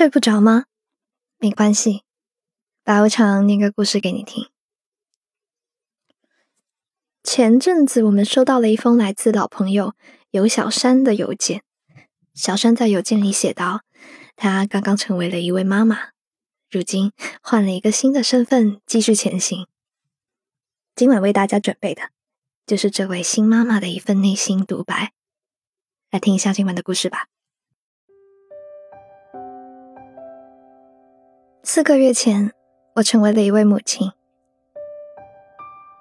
[0.00, 0.64] 睡不着吗？
[1.36, 2.04] 没关系，
[2.82, 4.48] 白无常念个故事给你听。
[7.22, 9.94] 前阵子我们收到了一封来自老朋友
[10.30, 11.62] 尤小山的邮件。
[12.32, 13.82] 小山在邮件里写道
[14.36, 16.12] ：“他刚刚成为了一位妈妈，
[16.70, 17.12] 如今
[17.42, 19.66] 换了一个新的身份，继续前行。
[20.96, 22.08] 今晚为大家准备的，
[22.66, 25.12] 就是这位新妈妈的一份内心独白。
[26.10, 27.26] 来听一下今晚的故事吧。”
[31.62, 32.52] 四个月前，
[32.94, 34.10] 我成为了一位母亲。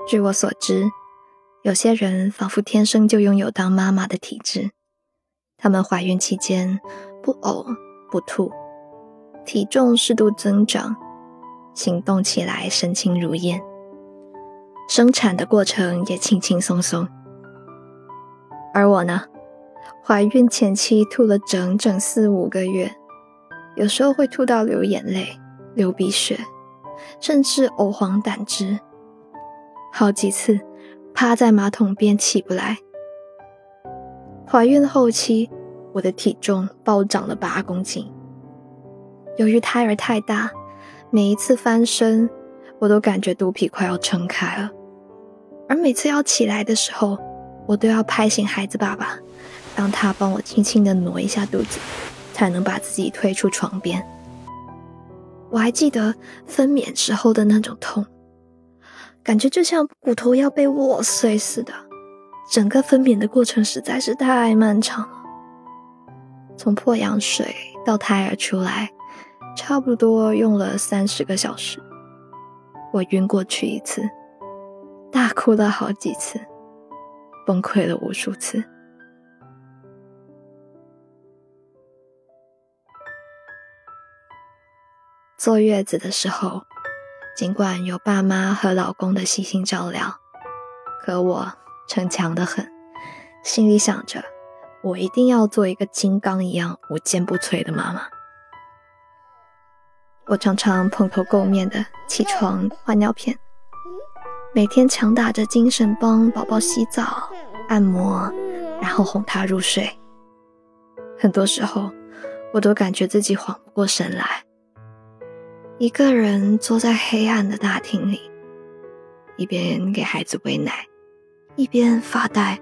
[0.08, 0.90] 据我所知，
[1.64, 4.72] 有些人仿佛天生就拥有当妈妈的体质。
[5.58, 6.80] 她们怀孕期间
[7.22, 7.66] 不呕
[8.10, 8.50] 不吐，
[9.46, 10.96] 体重适度增长，
[11.76, 13.62] 行动起来神情如燕，
[14.88, 17.06] 生产的过程也轻轻松松。
[18.74, 19.26] 而我呢，
[20.06, 22.96] 怀孕前期吐了整整四五个月，
[23.76, 25.38] 有时候会吐到流眼泪。
[25.80, 26.38] 流鼻血，
[27.22, 28.78] 甚至呕黄胆汁，
[29.94, 30.60] 好几次
[31.14, 32.80] 趴在马桶边起不来。
[34.46, 35.50] 怀孕后期，
[35.94, 38.12] 我的体重暴涨了八公斤。
[39.38, 40.52] 由于胎儿太大，
[41.12, 42.30] 每一次翻身，
[42.80, 44.70] 我都感觉肚皮快要撑开了。
[45.70, 47.18] 而每次要起来的时候，
[47.66, 49.18] 我都要拍醒孩子爸爸，
[49.78, 51.80] 让他帮我轻轻的挪一下肚子，
[52.34, 54.06] 才能把自己推出床边。
[55.52, 56.14] 我还记得
[56.46, 58.06] 分娩时候的那种痛，
[59.24, 61.74] 感觉就像骨头要被握碎似的。
[62.52, 65.18] 整个分娩的过程实在是太漫长了，
[66.58, 67.56] 从破羊水
[67.86, 68.90] 到胎儿出来，
[69.56, 71.80] 差不多用了三十个小时。
[72.92, 74.02] 我晕过去一次，
[75.12, 76.40] 大哭了好几次，
[77.46, 78.64] 崩溃了无数次。
[85.40, 86.64] 坐月子的时候，
[87.34, 90.20] 尽管有爸妈和老公的悉心照料，
[91.02, 91.54] 可我
[91.88, 92.70] 逞强的很，
[93.42, 94.22] 心里想着，
[94.84, 98.02] 我一定要做一个金刚一样无坚不摧的妈妈。
[100.26, 103.40] 我常常蓬头垢面的起床换尿片，
[104.54, 107.30] 每天强打着精神帮宝宝洗澡、
[107.70, 108.30] 按摩，
[108.82, 109.90] 然后哄他入睡。
[111.18, 111.90] 很多时候，
[112.52, 114.44] 我都感觉自己缓不过神来。
[115.80, 118.20] 一个人坐在黑暗的大厅里，
[119.38, 120.86] 一边给孩子喂奶，
[121.56, 122.60] 一边发呆。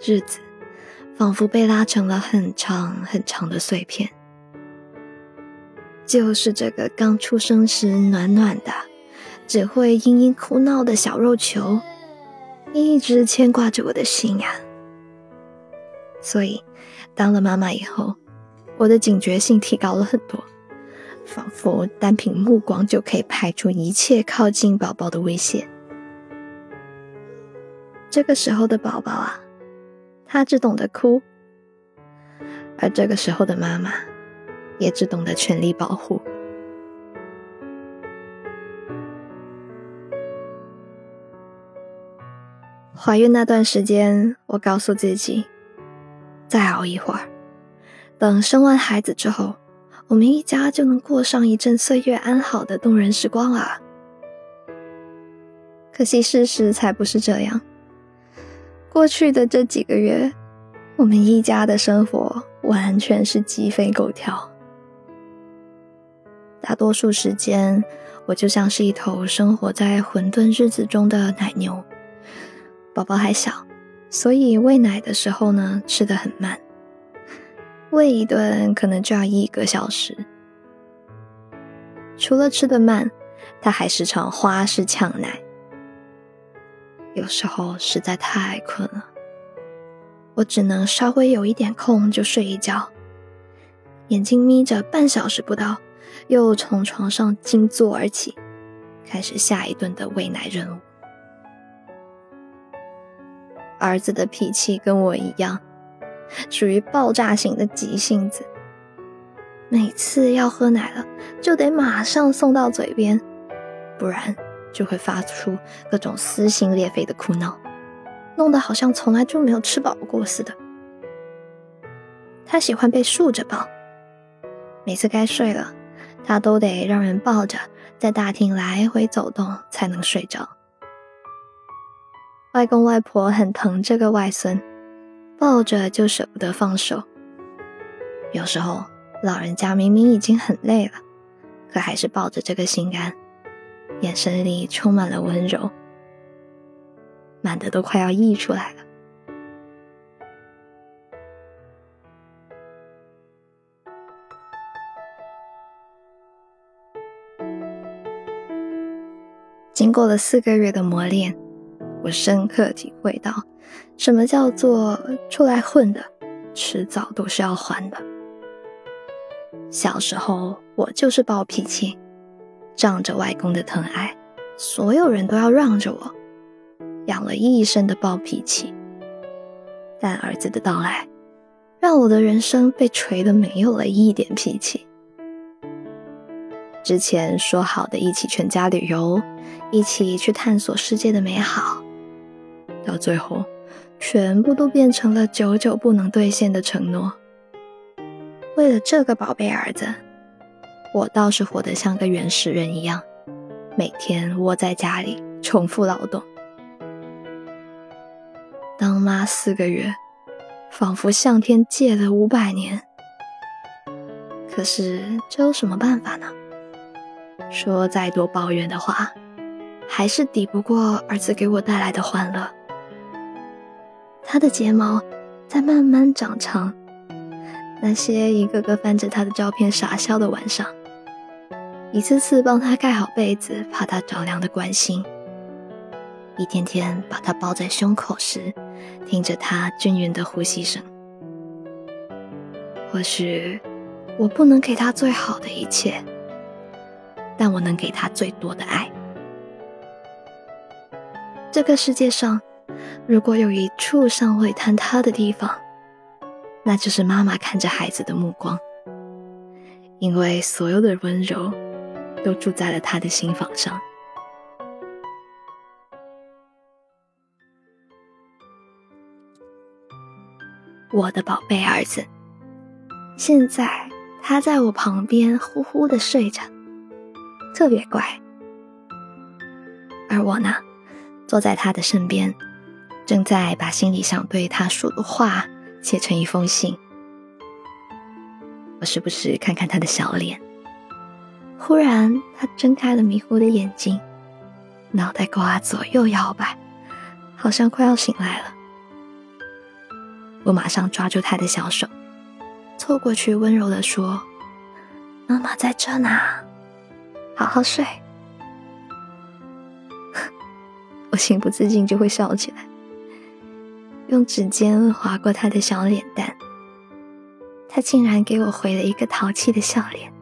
[0.00, 0.38] 日子
[1.16, 4.08] 仿佛被拉成了很长很长的碎片。
[6.06, 8.72] 就是这个刚出生时暖暖的、
[9.48, 11.80] 只会嘤嘤哭闹的小肉球，
[12.72, 14.54] 一直牵挂着我的心呀。
[16.22, 16.62] 所以，
[17.16, 18.14] 当了妈妈以后，
[18.76, 20.44] 我的警觉性提高了很多。
[21.26, 25.68] 仿佛单凭目光就可以排除一切靠近宝宝的危险。
[28.08, 29.40] 这个时候的宝宝啊，
[30.24, 31.20] 他只懂得哭；
[32.78, 33.92] 而这个时候的妈妈，
[34.78, 36.22] 也只懂得全力保护。
[42.94, 45.44] 怀孕那段时间，我告诉自己，
[46.48, 47.28] 再熬一会儿，
[48.16, 49.56] 等生完孩子之后。
[50.08, 53.80] 我们一家就能过上一阵岁月安好的动人时光啊。
[55.92, 57.60] 可惜事实才不是这样。
[58.92, 60.32] 过去的这几个月，
[60.96, 64.50] 我们一家的生活完全是鸡飞狗跳。
[66.60, 67.82] 大多数时间，
[68.26, 71.82] 我就像是一头生活在混沌日子中的奶牛。
[72.94, 73.52] 宝宝还小，
[74.08, 76.58] 所以喂奶的时候呢，吃的很慢。
[77.90, 80.16] 喂一顿可能就要一个小时，
[82.16, 83.10] 除了吃的慢，
[83.60, 85.40] 他还时常花式呛奶。
[87.14, 89.06] 有时候实在太困了，
[90.34, 92.90] 我只能稍微有一点空就睡一觉，
[94.08, 95.78] 眼睛眯着半小时不到，
[96.26, 98.34] 又从床上惊坐而起，
[99.06, 100.80] 开始下一顿的喂奶任务。
[103.78, 105.58] 儿子的脾气跟我一样。
[106.50, 108.44] 属于爆炸型的急性子，
[109.68, 111.04] 每次要喝奶了，
[111.40, 113.20] 就得马上送到嘴边，
[113.98, 114.34] 不然
[114.72, 115.56] 就会发出
[115.90, 117.58] 各种撕心裂肺的哭闹，
[118.36, 120.52] 弄得好像从来就没有吃饱过似的。
[122.44, 123.66] 他喜欢被竖着抱，
[124.84, 125.74] 每次该睡了，
[126.24, 127.58] 他都得让人抱着
[127.98, 130.48] 在大厅来回走动才能睡着。
[132.54, 134.62] 外公外婆很疼这个外孙。
[135.38, 137.02] 抱着就舍不得放手，
[138.32, 138.84] 有时候
[139.22, 140.92] 老人家明明已经很累了，
[141.70, 143.12] 可还是抱着这个心肝，
[144.00, 145.70] 眼神里充满了温柔，
[147.42, 148.82] 满的都快要溢出来了。
[159.74, 161.36] 经过了四个月的磨练，
[162.02, 163.30] 我深刻体会到，
[163.96, 164.98] 什么叫做
[165.30, 166.00] 出来混的，
[166.54, 167.96] 迟早都是要还的。
[169.70, 171.98] 小时候我就是暴脾气，
[172.74, 174.16] 仗着外公的疼爱，
[174.56, 176.14] 所有人都要让着我，
[177.06, 178.72] 养了一身的暴脾气。
[179.98, 181.08] 但儿子的到来，
[181.80, 184.86] 让我的人生被锤得没有了一点脾气。
[186.84, 189.20] 之前说好的一起全家旅游，
[189.72, 191.82] 一起去探索世界的美好，
[192.84, 193.44] 到最后，
[193.98, 197.12] 全部都变成了久久不能兑现的承诺。
[198.56, 199.86] 为了这个宝贝儿子，
[200.94, 203.02] 我倒是活得像个原始人一样，
[203.76, 206.22] 每天窝在家里重复劳动。
[208.78, 209.94] 当妈四个月，
[210.70, 212.82] 仿佛向天借了五百年。
[214.50, 216.26] 可是这有什么办法呢？
[217.50, 219.12] 说再多抱怨的话，
[219.88, 222.48] 还是抵不过儿子给我带来的欢乐。
[224.26, 225.00] 他的睫毛
[225.48, 226.72] 在慢慢长长，
[227.80, 230.66] 那些一个个翻着他的照片傻笑的晚上，
[231.92, 235.04] 一次次帮他盖好被子，怕他着凉的关心，
[236.36, 238.52] 一天天把他抱在胸口时，
[239.06, 240.82] 听着他均匀的呼吸声。
[242.92, 243.60] 或许
[244.18, 246.02] 我不能给他最好的一切。
[247.38, 248.90] 但我能给他最多的爱。
[251.52, 252.40] 这个世界上，
[253.08, 255.48] 如果有一处尚未坍塌的地方，
[256.64, 258.58] 那就是妈妈看着孩子的目光，
[260.00, 261.52] 因为所有的温柔
[262.24, 263.80] 都住在了他的心房上。
[270.92, 272.04] 我的宝贝儿子，
[273.16, 273.88] 现在
[274.20, 276.42] 他在我旁边呼呼的睡着。
[277.54, 278.02] 特别乖，
[280.10, 280.56] 而我呢，
[281.26, 282.34] 坐在他的身边，
[283.06, 285.46] 正在把心里想对他说的话
[285.80, 286.76] 写成一封信。
[288.80, 290.40] 我时不时看看他的小脸，
[291.58, 293.98] 忽然他睁开了迷糊的眼睛，
[294.90, 296.58] 脑袋瓜左右摇摆，
[297.36, 298.54] 好像快要醒来了。
[300.44, 301.86] 我马上抓住他的小手，
[302.76, 304.22] 凑过去温柔的说
[305.26, 306.20] ：“妈妈在这呢。”
[307.38, 307.84] 好好睡，
[311.10, 312.64] 我情不自禁就会笑起来，
[314.08, 316.36] 用指尖划过他的小脸蛋，
[317.68, 320.12] 他竟然给我回了一个淘气的笑脸，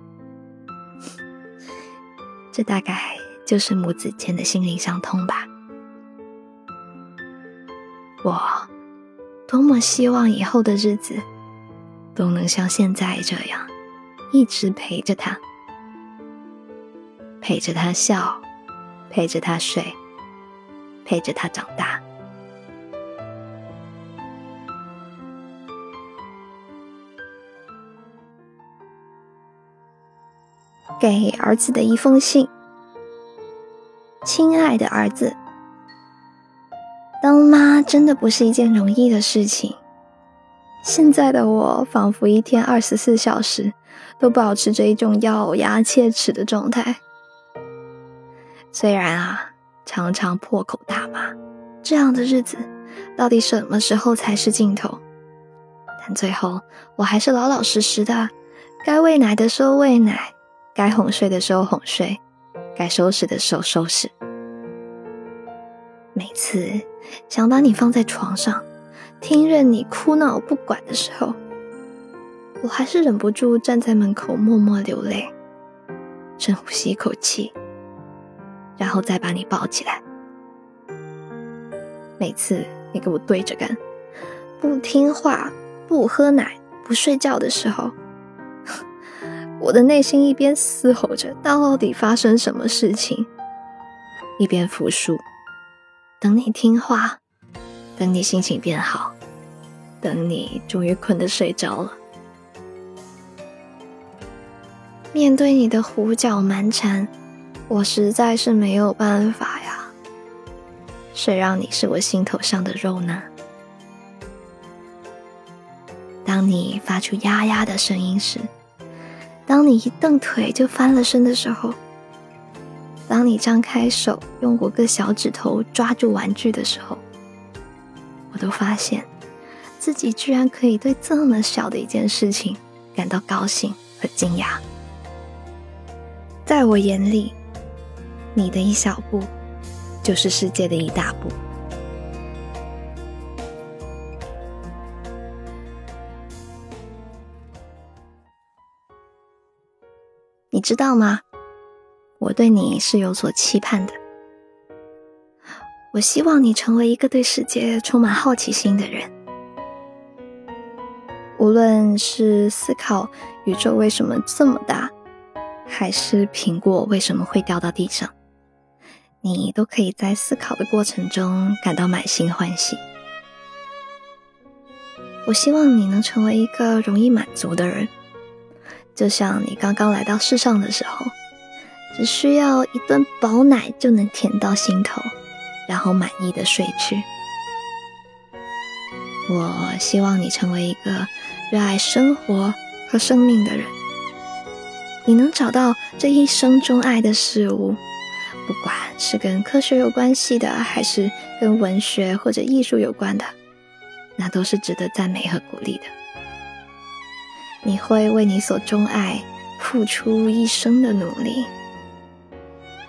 [2.51, 3.17] 这大概
[3.47, 5.47] 就是母子间的心灵相通吧。
[8.23, 8.41] 我
[9.47, 11.15] 多么希望以后的日子
[12.15, 13.69] 都能像现在这样，
[14.33, 15.39] 一直陪着他。
[17.43, 18.41] 陪着他笑，
[19.11, 19.85] 陪着他睡，
[21.05, 22.01] 陪着他长大。
[31.01, 32.49] 给儿子的一封信，
[34.25, 35.37] 亲爱的儿子，
[37.23, 39.77] 当妈真的不是一件容易的事情。
[40.83, 43.73] 现在的我，仿佛一天二十四小时
[44.19, 46.97] 都保持着一种咬牙切齿的状态。
[48.71, 49.53] 虽然啊，
[49.87, 51.33] 常常破口大骂，
[51.83, 52.59] 这样的日子
[53.17, 54.99] 到底什么时候才是尽头？
[56.07, 56.61] 但最后
[56.97, 58.29] 我还是老老实实的，
[58.85, 60.34] 该喂奶的时候喂奶，
[60.75, 62.21] 该哄睡的时候哄睡，
[62.77, 64.11] 该收拾的时候收拾。
[66.13, 66.69] 每次
[67.29, 68.61] 想把你放在床上，
[69.21, 71.33] 听任你哭闹不管的时候，
[72.61, 75.33] 我还是忍不住站在门口默默流泪，
[76.39, 77.53] 深呼吸一口气。
[78.77, 80.03] 然后再把你抱起来。
[82.19, 83.77] 每次你给我对着干，
[84.61, 85.53] 不听话、
[85.87, 87.93] 不喝奶、不睡觉的时候，
[89.65, 93.25] 我的内心一边嘶吼着到底发生什么事情，
[94.39, 95.17] 一边复述：
[96.21, 97.19] 等你听话，
[97.97, 99.15] 等你心情变好，
[100.03, 101.95] 等你终于困得睡着了。
[105.15, 107.09] 面对你的胡搅蛮缠。
[107.67, 109.87] 我实在是没有办法呀，
[111.15, 113.23] 谁让你是我心头上的肉呢？
[116.27, 118.39] 当你发出呀呀的声音时，
[119.55, 121.73] 当你一蹬腿就翻了身的时候，
[123.07, 126.99] 当你张开手用五个小指头抓住玩具的时候，
[128.33, 129.05] 我都发现
[129.79, 132.57] 自己居然可以对这么小的一件事情
[132.97, 134.59] 感到高兴和惊讶。
[136.45, 137.33] 在我眼里，
[138.35, 139.23] 你的一小步
[140.03, 141.29] 就是世界的一大步。
[150.65, 151.21] 知道吗？
[152.19, 153.93] 我对你是有所期盼的。
[155.93, 159.13] 我希望你成为一个对世界充满好奇心的人。
[161.39, 163.07] 无论是思考
[163.45, 164.91] 宇宙为什么这么大，
[165.67, 168.09] 还是苹果为什么会掉到地上，
[169.21, 172.75] 你都可以在思考的过程中感到满心欢喜。
[175.27, 177.87] 我希望你能成为一个容易满足的人。
[178.95, 181.07] 就像你刚刚来到世上的时候，
[181.97, 185.03] 只需要一顿饱奶就能甜到心头，
[185.69, 187.03] 然后满意的睡去。
[189.31, 191.07] 我希望你成为一个
[191.51, 192.53] 热爱生活
[192.91, 193.67] 和生命的人，
[195.07, 197.75] 你能找到这一生中爱的事物，
[198.47, 201.11] 不管是跟科学有关系的，还是
[201.41, 203.25] 跟文学或者艺术有关的，
[204.17, 205.85] 那都是值得赞美和鼓励的。
[207.67, 209.21] 你会为你所钟爱
[209.59, 211.47] 付出一生的努力，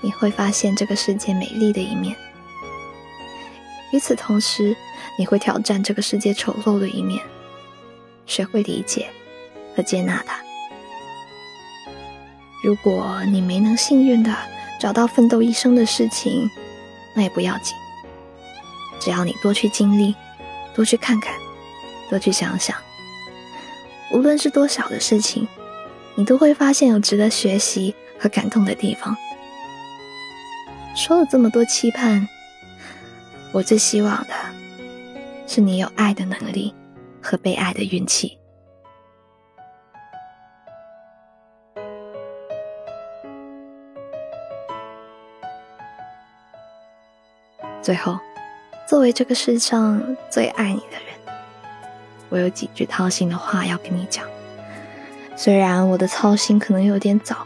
[0.01, 2.13] 你会发现这个世界美丽的一面。
[3.91, 4.75] 与此同时，
[5.17, 7.23] 你会挑战这个世界丑陋的一面，
[8.25, 9.07] 学会理解
[9.75, 10.37] 和接纳它。
[12.61, 14.35] 如果你没能幸运的
[14.81, 16.49] 找到奋斗一生的事情，
[17.15, 17.73] 那也不要紧，
[18.99, 20.13] 只要你多去经历，
[20.75, 21.33] 多去看看，
[22.09, 22.75] 多去想想。
[24.11, 25.47] 无论是多小的事情，
[26.15, 29.15] 你都会发现有值得学习和感动的地方。
[30.95, 32.25] 说了这么多期盼，
[33.51, 34.33] 我最希望的
[35.45, 36.73] 是你有爱的能力
[37.21, 38.37] 和被爱的运气。
[47.81, 48.17] 最后，
[48.87, 51.14] 作为这个世上最爱你的人。
[52.29, 54.25] 我有几句掏心的话要跟你讲，
[55.35, 57.45] 虽然我的操心可能有点早。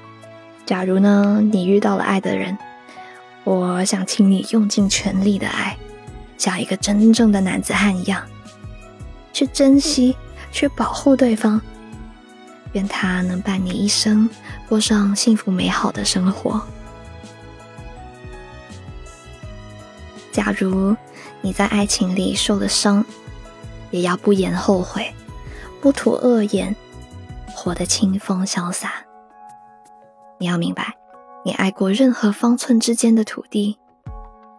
[0.65, 2.57] 假如呢，你遇到了爱的人，
[3.43, 5.75] 我想请你用尽全力的爱，
[6.38, 8.24] 像一个真正的男子汉一样，
[9.33, 10.15] 去珍惜，
[10.51, 11.59] 去保护对方，
[12.74, 14.29] 愿他能伴你一生，
[14.67, 16.62] 过上幸福美好的生活。
[20.31, 20.95] 假如
[21.41, 23.03] 你在爱情里受了伤，
[23.91, 25.13] 也要不言后悔，
[25.81, 26.75] 不吐恶言，
[27.55, 29.05] 活得清风潇洒。
[30.39, 30.96] 你要明白，
[31.43, 33.77] 你爱过任何方寸之间的土地，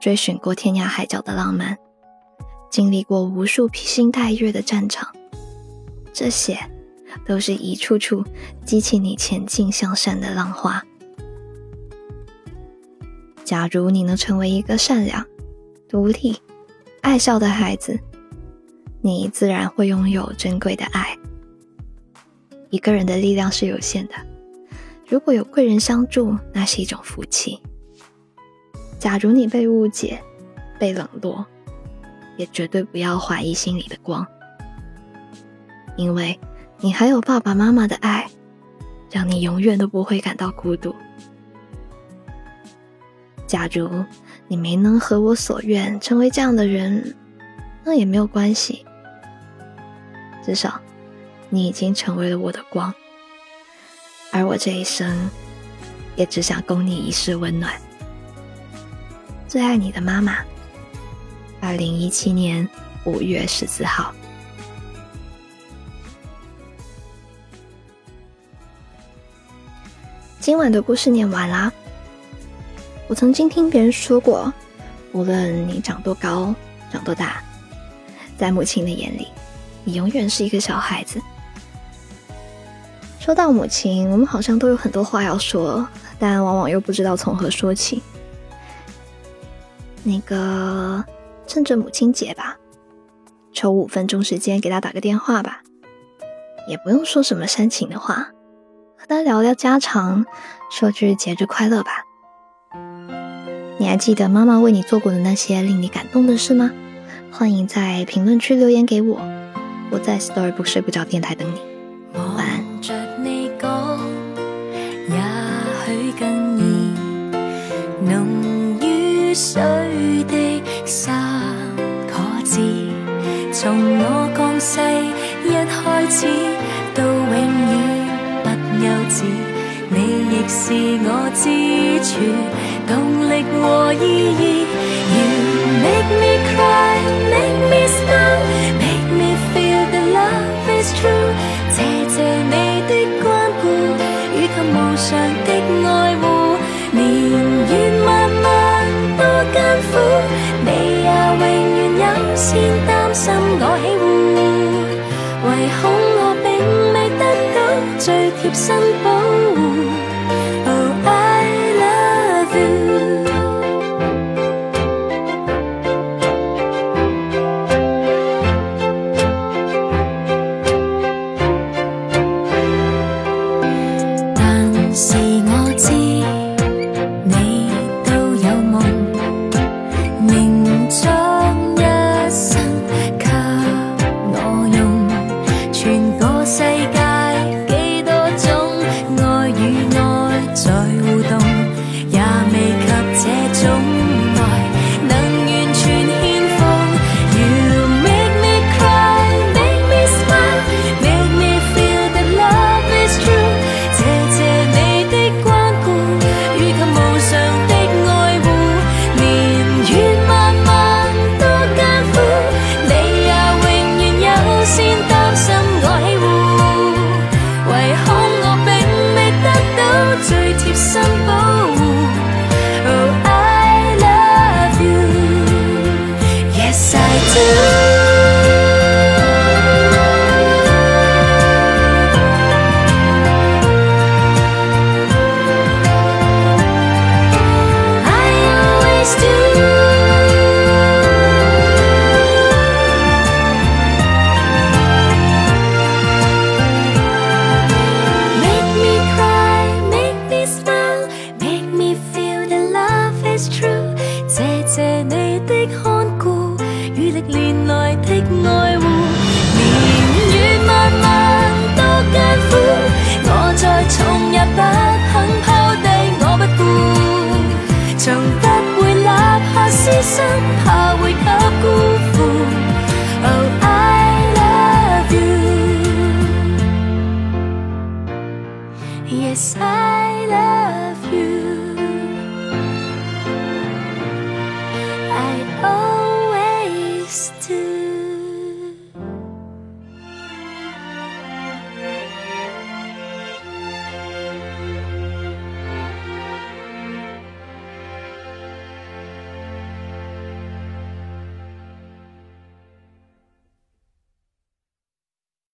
[0.00, 1.78] 追寻过天涯海角的浪漫，
[2.70, 5.08] 经历过无数披星戴月的战场，
[6.12, 6.58] 这些
[7.26, 8.25] 都是一处处
[8.64, 10.82] 激起你前进向善的浪花。
[13.44, 15.26] 假如你能成为一个善良、
[15.88, 16.40] 独立、
[17.00, 17.99] 爱笑的孩子。
[19.02, 21.16] 你自然会拥有珍贵的爱。
[22.69, 24.14] 一个人的力量是有限的，
[25.09, 27.61] 如果有贵人相助，那是一种福气。
[28.99, 30.21] 假如你被误解、
[30.78, 31.45] 被冷落，
[32.37, 34.26] 也绝对不要怀疑心里的光，
[35.97, 36.38] 因为
[36.78, 38.28] 你还有爸爸妈妈的爱，
[39.11, 40.95] 让你永远都不会感到孤独。
[43.47, 43.88] 假如
[44.47, 47.16] 你没能合我所愿成为这样的人，
[47.83, 48.87] 那也没有关系。
[50.44, 50.80] 至少，
[51.49, 52.94] 你已经成为了我的光，
[54.32, 55.30] 而我这一生
[56.16, 57.73] 也只想供你一世温暖。
[59.47, 60.38] 最爱你的妈妈。
[61.61, 62.66] 二零一七年
[63.04, 64.14] 五月十四号。
[70.40, 71.70] 今晚的故事念完啦。
[73.09, 74.50] 我曾经听别人说过，
[75.12, 76.54] 无论你长多高、
[76.90, 77.42] 长多大，
[78.38, 79.28] 在母亲的眼里。
[79.92, 81.20] 永远是一个小孩子。
[83.18, 85.87] 说到母亲，我们好像都有很多话要说，
[86.18, 88.02] 但往往又不知道从何说起。
[90.02, 91.04] 那个，
[91.47, 92.56] 趁着母亲节吧，
[93.52, 95.62] 抽五分钟时间给她打个电话吧，
[96.66, 98.30] 也不用说什么煽情的话，
[98.97, 100.25] 和她聊聊家常，
[100.70, 101.92] 说句节日快乐吧。
[103.78, 106.70] 你还记得妈妈为你做过的那些令你感动的事吗？
[107.30, 109.20] 欢迎在评论区留言给我。
[109.90, 111.61] 我在 storybook 睡不着的电台等你。
[112.12, 113.99] 我挽着你讲
[115.09, 115.16] 也
[115.85, 116.94] 许更易
[118.00, 119.62] 浓于水
[120.28, 121.54] 的三
[122.06, 122.61] 个字
[123.52, 124.80] 从我降世
[125.44, 126.26] 一开始
[126.94, 128.09] 到永远
[128.42, 128.49] 不
[128.80, 129.25] 休止
[129.90, 129.97] 你
[130.30, 130.73] 亦是
[131.04, 131.44] 我支
[132.04, 132.11] 柱
[132.87, 134.04] 动力和意
[134.35, 134.66] 义
[239.00, 239.50] always do